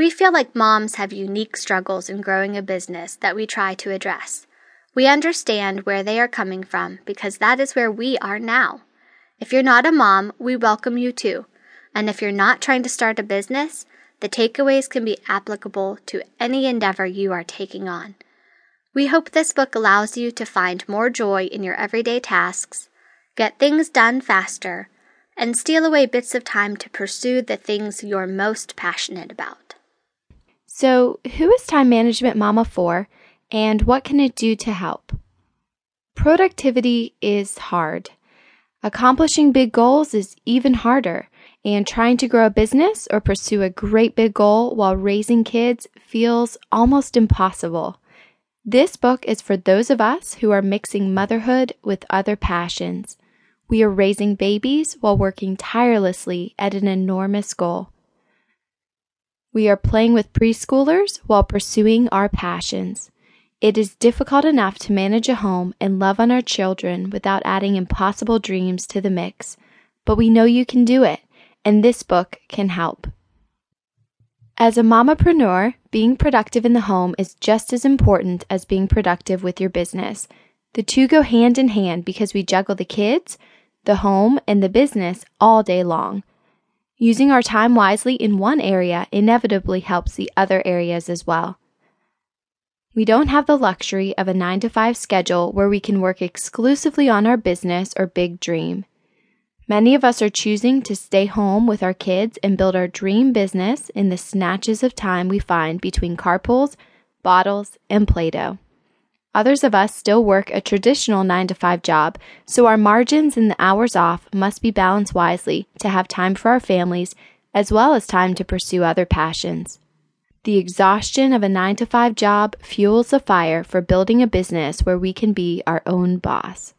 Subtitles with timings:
[0.00, 3.90] We feel like moms have unique struggles in growing a business that we try to
[3.90, 4.46] address.
[4.94, 8.80] We understand where they are coming from because that is where we are now.
[9.40, 11.44] If you're not a mom, we welcome you too.
[11.94, 13.84] And if you're not trying to start a business,
[14.20, 18.14] the takeaways can be applicable to any endeavor you are taking on.
[18.94, 22.88] We hope this book allows you to find more joy in your everyday tasks,
[23.36, 24.88] get things done faster,
[25.36, 29.69] and steal away bits of time to pursue the things you're most passionate about.
[30.80, 33.06] So, who is Time Management Mama for,
[33.52, 35.12] and what can it do to help?
[36.16, 38.08] Productivity is hard.
[38.82, 41.28] Accomplishing big goals is even harder,
[41.66, 45.86] and trying to grow a business or pursue a great big goal while raising kids
[46.00, 48.00] feels almost impossible.
[48.64, 53.18] This book is for those of us who are mixing motherhood with other passions.
[53.68, 57.90] We are raising babies while working tirelessly at an enormous goal.
[59.52, 63.10] We are playing with preschoolers while pursuing our passions.
[63.60, 67.74] It is difficult enough to manage a home and love on our children without adding
[67.74, 69.56] impossible dreams to the mix,
[70.06, 71.20] but we know you can do it,
[71.64, 73.08] and this book can help.
[74.56, 79.42] As a mamapreneur, being productive in the home is just as important as being productive
[79.42, 80.28] with your business.
[80.74, 83.36] The two go hand in hand because we juggle the kids,
[83.84, 86.22] the home, and the business all day long.
[87.02, 91.58] Using our time wisely in one area inevitably helps the other areas as well.
[92.94, 96.20] We don't have the luxury of a 9 to 5 schedule where we can work
[96.20, 98.84] exclusively on our business or big dream.
[99.66, 103.32] Many of us are choosing to stay home with our kids and build our dream
[103.32, 106.76] business in the snatches of time we find between carpools,
[107.22, 108.58] bottles, and Play Doh.
[109.34, 113.50] Others of us still work a traditional 9 to 5 job, so our margins and
[113.50, 117.14] the hours off must be balanced wisely to have time for our families
[117.54, 119.78] as well as time to pursue other passions.
[120.44, 124.80] The exhaustion of a 9 to 5 job fuels the fire for building a business
[124.80, 126.74] where we can be our own boss.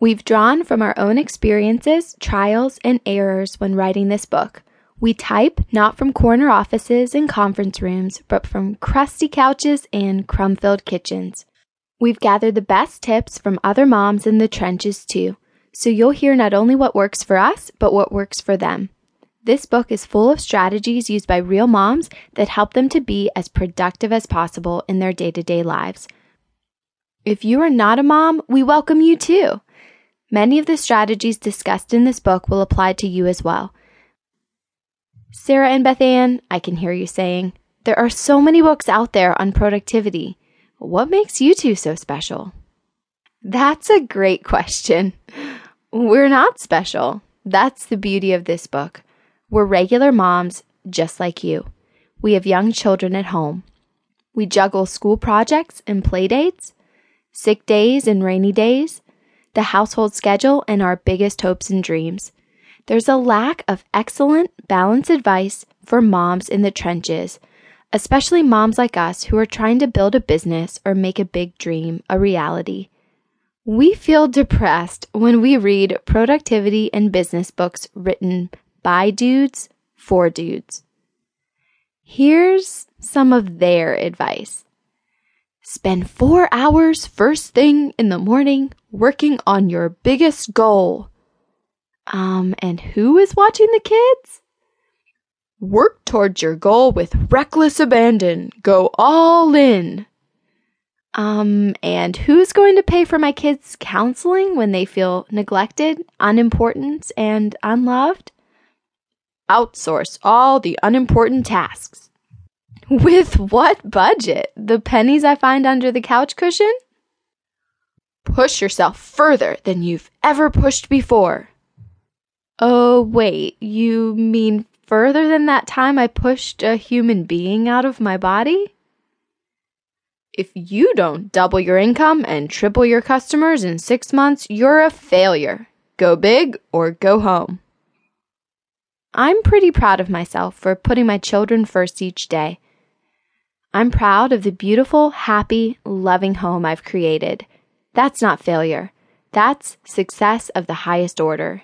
[0.00, 4.62] We've drawn from our own experiences, trials, and errors when writing this book.
[5.00, 10.56] We type not from corner offices and conference rooms, but from crusty couches and crumb
[10.56, 11.46] filled kitchens.
[12.00, 15.36] We've gathered the best tips from other moms in the trenches too,
[15.72, 18.90] so you'll hear not only what works for us, but what works for them.
[19.44, 23.30] This book is full of strategies used by real moms that help them to be
[23.36, 26.08] as productive as possible in their day to day lives.
[27.24, 29.60] If you are not a mom, we welcome you too.
[30.30, 33.72] Many of the strategies discussed in this book will apply to you as well.
[35.30, 37.52] Sarah and Beth Anne, I can hear you saying,
[37.84, 40.38] there are so many books out there on productivity.
[40.78, 42.52] What makes you two so special?
[43.42, 45.12] That's a great question.
[45.92, 47.22] We're not special.
[47.44, 49.02] That's the beauty of this book.
[49.50, 51.66] We're regular moms just like you.
[52.20, 53.64] We have young children at home.
[54.34, 56.74] We juggle school projects and play dates,
[57.32, 59.02] sick days and rainy days,
[59.54, 62.32] the household schedule, and our biggest hopes and dreams.
[62.88, 67.38] There's a lack of excellent, balanced advice for moms in the trenches,
[67.92, 71.58] especially moms like us who are trying to build a business or make a big
[71.58, 72.88] dream a reality.
[73.66, 78.48] We feel depressed when we read productivity and business books written
[78.82, 80.82] by dudes for dudes.
[82.02, 84.64] Here's some of their advice.
[85.60, 91.10] Spend four hours first thing in the morning working on your biggest goal.
[92.08, 94.40] Um, and who is watching the kids?
[95.60, 98.50] Work towards your goal with reckless abandon.
[98.62, 100.06] Go all in.
[101.14, 107.10] Um, and who's going to pay for my kids' counseling when they feel neglected, unimportant,
[107.16, 108.32] and unloved?
[109.48, 112.10] outsource all the unimportant tasks.
[112.90, 114.52] With what budget?
[114.56, 116.72] The pennies I find under the couch cushion?
[118.24, 121.48] Push yourself further than you've ever pushed before.
[122.60, 128.00] Oh, wait, you mean further than that time I pushed a human being out of
[128.00, 128.74] my body?
[130.32, 134.90] If you don't double your income and triple your customers in six months, you're a
[134.90, 135.68] failure.
[135.96, 137.60] Go big or go home.
[139.14, 142.58] I'm pretty proud of myself for putting my children first each day.
[143.74, 147.46] I'm proud of the beautiful, happy, loving home I've created.
[147.94, 148.92] That's not failure.
[149.32, 151.62] That's success of the highest order.